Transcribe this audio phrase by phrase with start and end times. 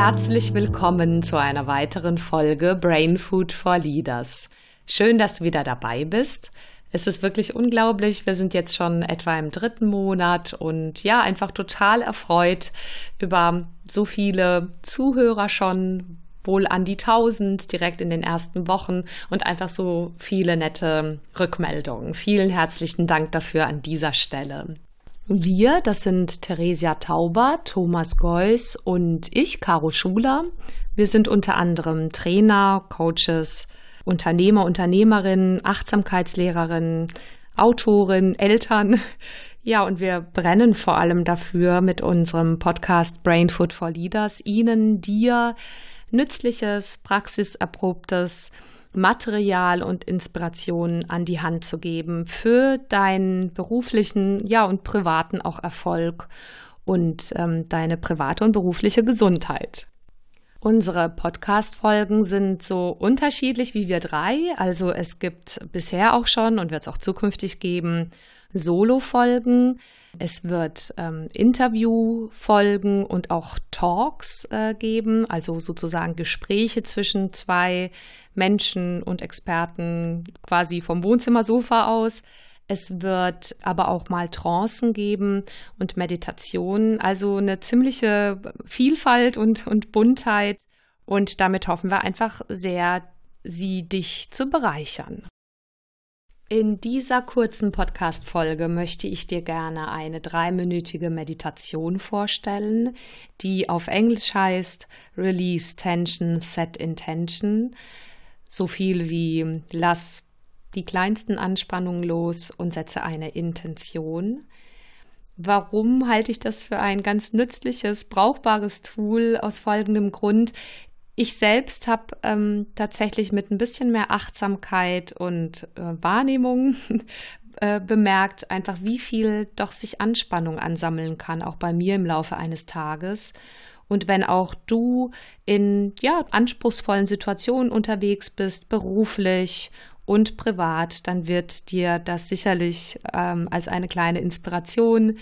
[0.00, 4.48] Herzlich willkommen zu einer weiteren Folge Brain Food for Leaders.
[4.86, 6.52] Schön, dass du wieder dabei bist.
[6.92, 8.24] Es ist wirklich unglaublich.
[8.24, 12.70] Wir sind jetzt schon etwa im dritten Monat und ja, einfach total erfreut
[13.18, 19.46] über so viele Zuhörer schon, wohl an die tausend direkt in den ersten Wochen und
[19.46, 22.14] einfach so viele nette Rückmeldungen.
[22.14, 24.76] Vielen herzlichen Dank dafür an dieser Stelle.
[25.30, 30.44] Wir, das sind Theresia Tauber, Thomas Geuss und ich, Caro Schuler.
[30.96, 33.68] Wir sind unter anderem Trainer, Coaches,
[34.06, 37.08] Unternehmer, Unternehmerinnen, Achtsamkeitslehrerin,
[37.56, 39.00] Autorin, Eltern.
[39.64, 45.02] Ja, und wir brennen vor allem dafür, mit unserem Podcast Brain Food for Leaders Ihnen,
[45.02, 45.56] dir
[46.10, 48.50] nützliches, praxiserprobtes
[48.98, 55.62] Material und Inspirationen an die Hand zu geben für deinen beruflichen, ja und privaten auch
[55.62, 56.28] Erfolg
[56.84, 59.88] und ähm, deine private und berufliche Gesundheit.
[60.60, 64.38] Unsere Podcast-Folgen sind so unterschiedlich wie wir drei.
[64.56, 68.10] Also es gibt bisher auch schon und wird es auch zukünftig geben
[68.52, 69.80] Solo-Folgen.
[70.18, 77.90] Es wird ähm, Interview-Folgen und auch Talks äh, geben, also sozusagen Gespräche zwischen zwei
[78.34, 82.22] Menschen und Experten quasi vom Wohnzimmersofa aus.
[82.68, 85.44] Es wird aber auch mal Trancen geben
[85.78, 90.62] und Meditationen, also eine ziemliche Vielfalt und, und Buntheit.
[91.06, 93.02] Und damit hoffen wir einfach sehr,
[93.42, 95.22] sie dich zu bereichern.
[96.50, 102.96] In dieser kurzen Podcast-Folge möchte ich dir gerne eine dreiminütige Meditation vorstellen,
[103.42, 107.76] die auf Englisch heißt Release Tension, Set Intention.
[108.48, 110.22] So viel wie lass
[110.74, 114.46] die kleinsten Anspannungen los und setze eine Intention.
[115.36, 119.36] Warum halte ich das für ein ganz nützliches, brauchbares Tool?
[119.36, 120.54] Aus folgendem Grund.
[121.20, 126.76] Ich selbst habe ähm, tatsächlich mit ein bisschen mehr Achtsamkeit und äh, Wahrnehmung
[127.60, 132.36] äh, bemerkt, einfach wie viel doch sich Anspannung ansammeln kann, auch bei mir im Laufe
[132.36, 133.32] eines Tages.
[133.88, 135.10] Und wenn auch du
[135.44, 139.72] in ja, anspruchsvollen Situationen unterwegs bist, beruflich
[140.04, 145.18] und privat, dann wird dir das sicherlich ähm, als eine kleine Inspiration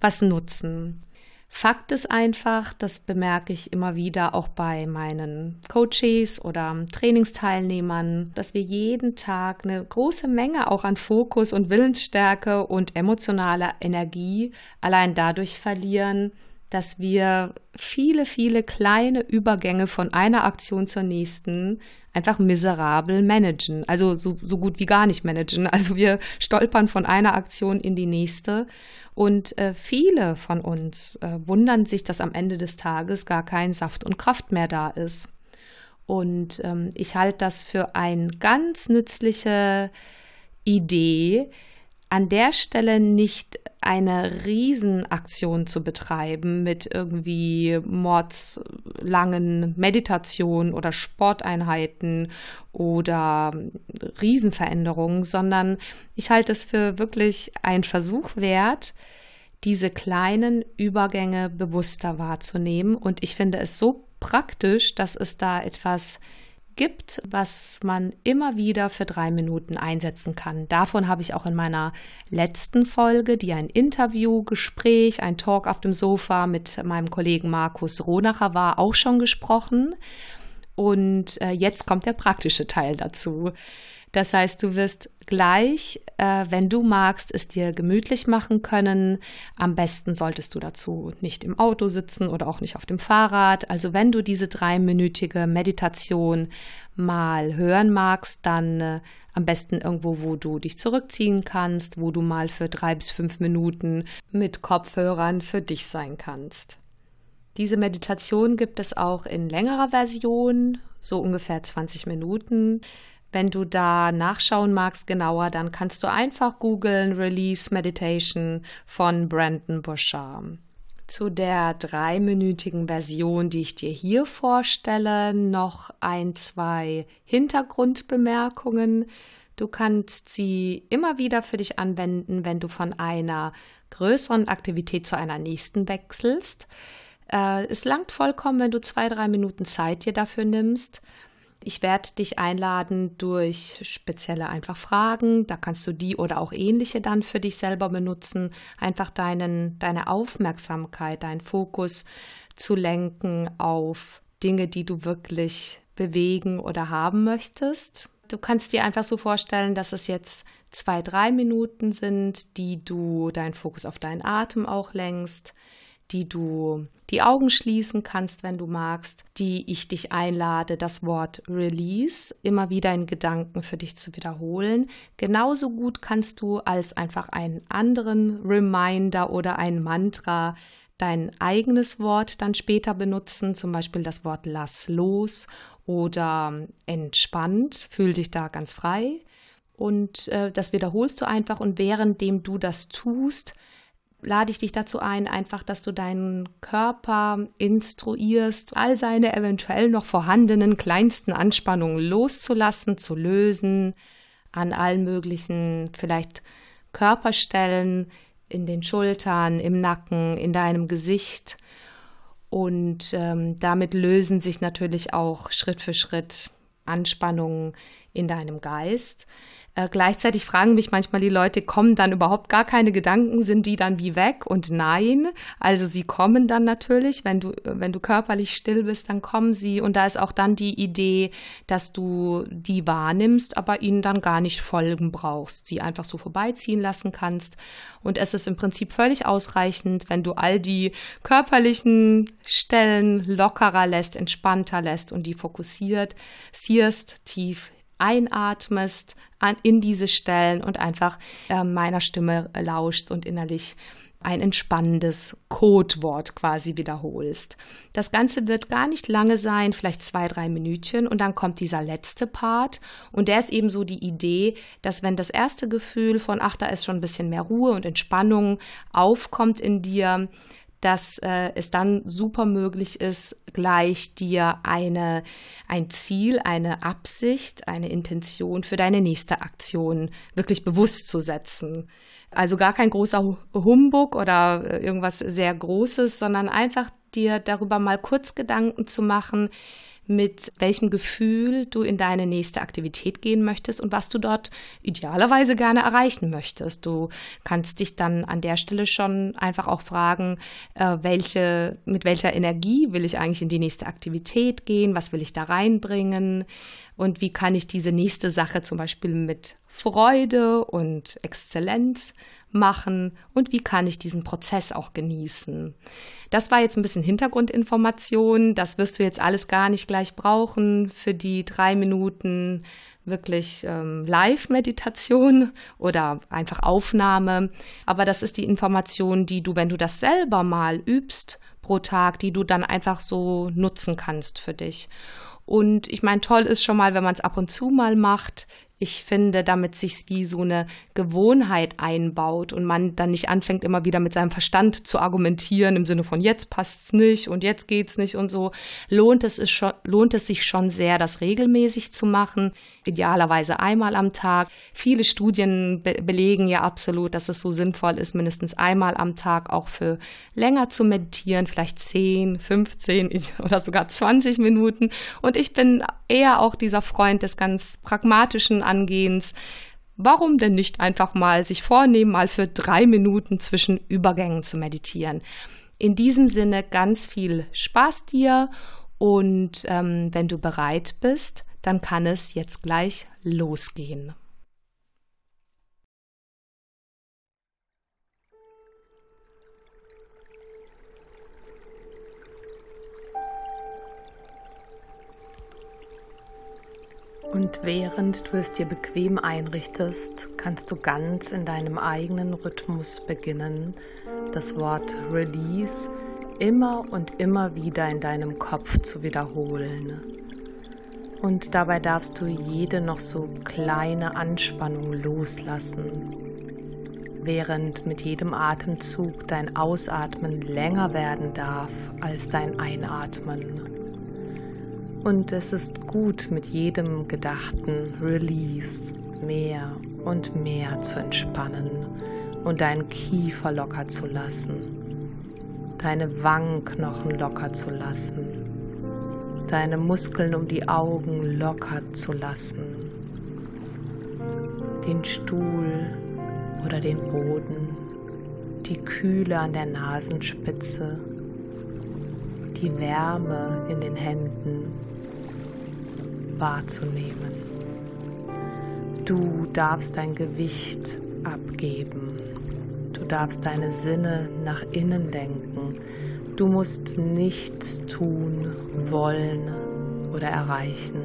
[0.00, 1.04] was nutzen.
[1.50, 8.54] Fakt ist einfach, das bemerke ich immer wieder auch bei meinen Coaches oder Trainingsteilnehmern, dass
[8.54, 15.14] wir jeden Tag eine große Menge auch an Fokus und Willensstärke und emotionaler Energie allein
[15.14, 16.32] dadurch verlieren,
[16.70, 21.80] dass wir viele, viele kleine Übergänge von einer Aktion zur nächsten
[22.12, 23.88] einfach miserabel managen.
[23.88, 25.66] Also so, so gut wie gar nicht managen.
[25.72, 28.66] Also wir stolpern von einer Aktion in die nächste.
[29.14, 33.72] Und äh, viele von uns äh, wundern sich, dass am Ende des Tages gar kein
[33.72, 35.28] Saft und Kraft mehr da ist.
[36.06, 39.90] Und ähm, ich halte das für eine ganz nützliche
[40.64, 41.50] Idee,
[42.10, 52.30] an der Stelle nicht eine Riesenaktion zu betreiben mit irgendwie mordslangen Meditationen oder Sporteinheiten
[52.72, 53.52] oder
[54.20, 55.78] Riesenveränderungen, sondern
[56.16, 58.94] ich halte es für wirklich einen Versuch wert,
[59.64, 62.96] diese kleinen Übergänge bewusster wahrzunehmen.
[62.96, 66.20] Und ich finde es so praktisch, dass es da etwas
[66.78, 70.66] gibt, was man immer wieder für drei Minuten einsetzen kann.
[70.68, 71.92] Davon habe ich auch in meiner
[72.30, 78.06] letzten Folge, die ein Interview, Gespräch, ein Talk auf dem Sofa mit meinem Kollegen Markus
[78.06, 79.94] Ronacher war, auch schon gesprochen.
[80.74, 83.50] Und äh, jetzt kommt der praktische Teil dazu.
[84.18, 89.18] Das heißt, du wirst gleich, äh, wenn du magst, es dir gemütlich machen können.
[89.54, 93.70] Am besten solltest du dazu nicht im Auto sitzen oder auch nicht auf dem Fahrrad.
[93.70, 96.48] Also wenn du diese dreiminütige Meditation
[96.96, 99.00] mal hören magst, dann äh,
[99.34, 103.38] am besten irgendwo, wo du dich zurückziehen kannst, wo du mal für drei bis fünf
[103.38, 104.02] Minuten
[104.32, 106.78] mit Kopfhörern für dich sein kannst.
[107.56, 112.80] Diese Meditation gibt es auch in längerer Version, so ungefähr 20 Minuten.
[113.30, 119.82] Wenn du da nachschauen magst genauer, dann kannst du einfach googeln Release Meditation von Brandon
[119.82, 120.58] Bouchard.
[121.06, 129.06] Zu der dreiminütigen Version, die ich dir hier vorstelle, noch ein, zwei Hintergrundbemerkungen.
[129.56, 133.52] Du kannst sie immer wieder für dich anwenden, wenn du von einer
[133.90, 136.68] größeren Aktivität zu einer nächsten wechselst.
[137.30, 141.00] Äh, es langt vollkommen, wenn du zwei, drei Minuten Zeit dir dafür nimmst
[141.64, 145.46] Ich werde dich einladen durch spezielle einfach Fragen.
[145.46, 148.50] Da kannst du die oder auch ähnliche dann für dich selber benutzen.
[148.78, 152.04] Einfach deinen, deine Aufmerksamkeit, deinen Fokus
[152.54, 158.08] zu lenken auf Dinge, die du wirklich bewegen oder haben möchtest.
[158.28, 163.30] Du kannst dir einfach so vorstellen, dass es jetzt zwei, drei Minuten sind, die du
[163.32, 165.54] deinen Fokus auf deinen Atem auch lenkst,
[166.10, 171.42] die du die Augen schließen kannst, wenn du magst, die ich dich einlade, das Wort
[171.48, 174.88] Release immer wieder in Gedanken für dich zu wiederholen.
[175.16, 180.54] Genauso gut kannst du als einfach einen anderen Reminder oder ein Mantra
[180.98, 185.46] dein eigenes Wort dann später benutzen, zum Beispiel das Wort lass los
[185.86, 189.20] oder entspannt, fühl dich da ganz frei.
[189.76, 193.54] Und äh, das wiederholst du einfach und währenddem du das tust,
[194.20, 200.04] lade ich dich dazu ein, einfach, dass du deinen Körper instruierst, all seine eventuell noch
[200.04, 203.94] vorhandenen kleinsten Anspannungen loszulassen, zu lösen,
[204.52, 206.42] an allen möglichen vielleicht
[206.92, 208.10] Körperstellen,
[208.48, 211.58] in den Schultern, im Nacken, in deinem Gesicht.
[212.50, 216.50] Und ähm, damit lösen sich natürlich auch Schritt für Schritt
[216.86, 217.74] Anspannungen
[218.14, 219.26] in deinem Geist.
[219.78, 223.76] Äh, gleichzeitig fragen mich manchmal die Leute, kommen dann überhaupt gar keine Gedanken, sind die
[223.76, 224.44] dann wie weg?
[224.44, 225.28] Und nein,
[225.60, 229.80] also sie kommen dann natürlich, wenn du, wenn du körperlich still bist, dann kommen sie.
[229.80, 231.30] Und da ist auch dann die Idee,
[231.68, 236.80] dass du die wahrnimmst, aber ihnen dann gar nicht folgen brauchst, sie einfach so vorbeiziehen
[236.80, 237.56] lassen kannst.
[238.02, 240.90] Und es ist im Prinzip völlig ausreichend, wenn du all die
[241.22, 246.16] körperlichen Stellen lockerer lässt, entspannter lässt und die fokussiert,
[246.52, 251.18] siehst tief einatmest an, in diese Stellen und einfach
[251.48, 253.76] äh, meiner Stimme lauschst und innerlich
[254.20, 257.56] ein entspannendes Codewort quasi wiederholst.
[257.92, 261.82] Das Ganze wird gar nicht lange sein, vielleicht zwei, drei Minütchen und dann kommt dieser
[261.82, 262.80] letzte Part
[263.12, 266.66] und der ist eben so die Idee, dass wenn das erste Gefühl von, ach, da
[266.66, 268.58] ist schon ein bisschen mehr Ruhe und Entspannung
[268.92, 270.28] aufkommt in dir,
[270.80, 275.22] dass äh, es dann super möglich ist, gleich dir eine,
[275.66, 281.88] ein Ziel, eine Absicht, eine Intention für deine nächste Aktion wirklich bewusst zu setzen.
[282.30, 287.98] Also gar kein großer Humbug oder äh, irgendwas sehr Großes, sondern einfach dir darüber mal
[287.98, 289.48] kurz Gedanken zu machen,
[290.08, 294.50] mit welchem Gefühl du in deine nächste Aktivität gehen möchtest und was du dort
[294.82, 296.86] idealerweise gerne erreichen möchtest.
[296.86, 297.10] Du
[297.44, 300.38] kannst dich dann an der Stelle schon einfach auch fragen,
[300.74, 305.22] äh, welche, mit welcher Energie will ich eigentlich in die nächste Aktivität gehen, was will
[305.22, 306.44] ich da reinbringen
[306.96, 312.14] und wie kann ich diese nächste Sache zum Beispiel mit Freude und Exzellenz
[312.50, 315.74] machen und wie kann ich diesen Prozess auch genießen.
[316.30, 318.54] Das war jetzt ein bisschen Hintergrundinformation.
[318.54, 322.64] Das wirst du jetzt alles gar nicht gleich brauchen für die drei Minuten
[323.04, 327.50] wirklich ähm, Live-Meditation oder einfach Aufnahme.
[327.86, 332.18] Aber das ist die Information, die du, wenn du das selber mal übst pro Tag,
[332.18, 334.88] die du dann einfach so nutzen kannst für dich.
[335.44, 338.46] Und ich meine, toll ist schon mal, wenn man es ab und zu mal macht.
[338.80, 343.84] Ich finde, damit sich wie so eine Gewohnheit einbaut und man dann nicht anfängt, immer
[343.84, 347.98] wieder mit seinem Verstand zu argumentieren im Sinne von jetzt passt's nicht und jetzt geht's
[347.98, 348.52] nicht und so,
[348.88, 352.52] lohnt es, ist schon, lohnt es sich schon sehr, das regelmäßig zu machen,
[352.84, 354.48] idealerweise einmal am Tag.
[354.72, 359.50] Viele Studien be belegen ja absolut, dass es so sinnvoll ist, mindestens einmal am Tag
[359.50, 359.98] auch für
[360.34, 363.10] länger zu meditieren, vielleicht 10, 15
[363.42, 364.90] oder sogar 20 Minuten.
[365.20, 369.34] Und ich bin eher auch dieser Freund des ganz pragmatischen Angehens.
[369.96, 375.22] Warum denn nicht einfach mal sich vornehmen, mal für drei Minuten zwischen Übergängen zu meditieren?
[375.78, 378.50] In diesem Sinne ganz viel Spaß dir
[378.98, 384.14] und ähm, wenn du bereit bist, dann kann es jetzt gleich losgehen.
[397.38, 403.74] Und während du es dir bequem einrichtest, kannst du ganz in deinem eigenen Rhythmus beginnen,
[404.32, 405.88] das Wort Release
[406.40, 410.00] immer und immer wieder in deinem Kopf zu wiederholen.
[411.22, 416.16] Und dabei darfst du jede noch so kleine Anspannung loslassen,
[417.22, 423.77] während mit jedem Atemzug dein Ausatmen länger werden darf als dein Einatmen.
[425.04, 429.70] Und es ist gut, mit jedem gedachten Release mehr
[430.04, 431.70] und mehr zu entspannen
[432.44, 434.56] und deinen Kiefer locker zu lassen,
[435.78, 438.26] deine Wangenknochen locker zu lassen,
[439.46, 442.64] deine Muskeln um die Augen locker zu lassen,
[444.86, 445.86] den Stuhl
[446.64, 447.76] oder den Boden,
[448.66, 450.98] die Kühle an der Nasenspitze,
[452.60, 454.72] die Wärme in den Händen
[456.38, 457.32] wahrzunehmen.
[459.04, 462.20] Du darfst dein Gewicht abgeben.
[462.92, 465.78] Du darfst deine Sinne nach innen lenken.
[466.36, 468.54] Du musst nichts tun,
[468.90, 469.50] wollen
[470.12, 471.00] oder erreichen.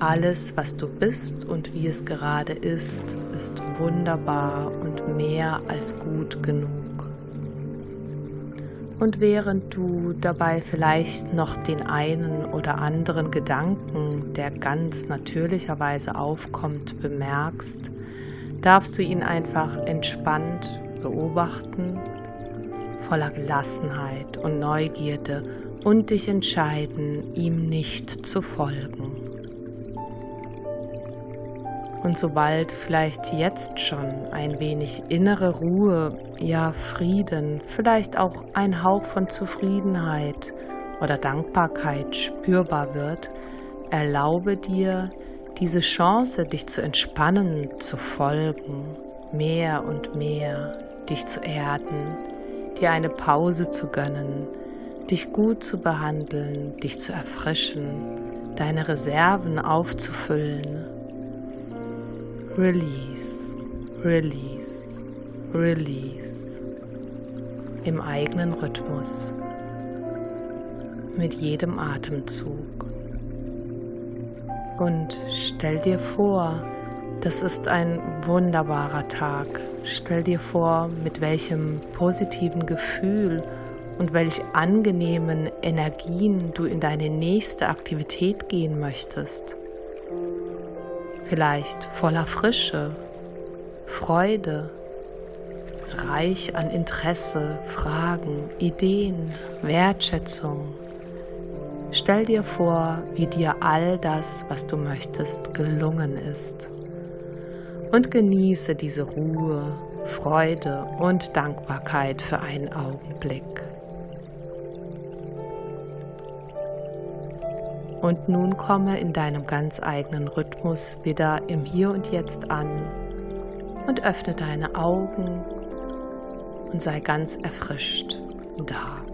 [0.00, 6.42] Alles, was du bist und wie es gerade ist, ist wunderbar und mehr als gut
[6.42, 6.70] genug.
[9.00, 17.00] Und während du dabei vielleicht noch den einen oder anderen Gedanken, der ganz natürlicherweise aufkommt,
[17.02, 17.90] bemerkst,
[18.62, 21.98] darfst du ihn einfach entspannt beobachten,
[23.08, 25.42] voller Gelassenheit und Neugierde
[25.84, 29.43] und dich entscheiden, ihm nicht zu folgen.
[32.04, 39.04] Und sobald vielleicht jetzt schon ein wenig innere Ruhe, ja Frieden, vielleicht auch ein Hauch
[39.04, 40.52] von Zufriedenheit
[41.00, 43.30] oder Dankbarkeit spürbar wird,
[43.90, 45.08] erlaube dir,
[45.58, 48.96] diese Chance, dich zu entspannen, zu folgen,
[49.32, 50.76] mehr und mehr
[51.08, 52.18] dich zu erden,
[52.78, 54.46] dir eine Pause zu gönnen,
[55.10, 58.20] dich gut zu behandeln, dich zu erfrischen,
[58.56, 60.93] deine Reserven aufzufüllen
[62.56, 63.56] Release,
[64.04, 65.04] Release,
[65.52, 66.62] Release
[67.82, 69.34] im eigenen Rhythmus
[71.16, 72.86] mit jedem Atemzug.
[74.78, 76.62] Und stell dir vor,
[77.22, 79.48] das ist ein wunderbarer Tag.
[79.82, 83.42] Stell dir vor, mit welchem positiven Gefühl
[83.98, 89.56] und welch angenehmen Energien du in deine nächste Aktivität gehen möchtest
[91.28, 92.90] vielleicht voller Frische,
[93.86, 94.70] Freude,
[96.08, 100.74] reich an Interesse, Fragen, Ideen, Wertschätzung.
[101.90, 106.68] Stell dir vor, wie dir all das, was du möchtest, gelungen ist.
[107.92, 109.62] Und genieße diese Ruhe,
[110.04, 113.44] Freude und Dankbarkeit für einen Augenblick.
[118.04, 122.68] Und nun komme in deinem ganz eigenen Rhythmus wieder im Hier und Jetzt an
[123.86, 125.40] und öffne deine Augen
[126.70, 128.20] und sei ganz erfrischt
[128.66, 129.13] da.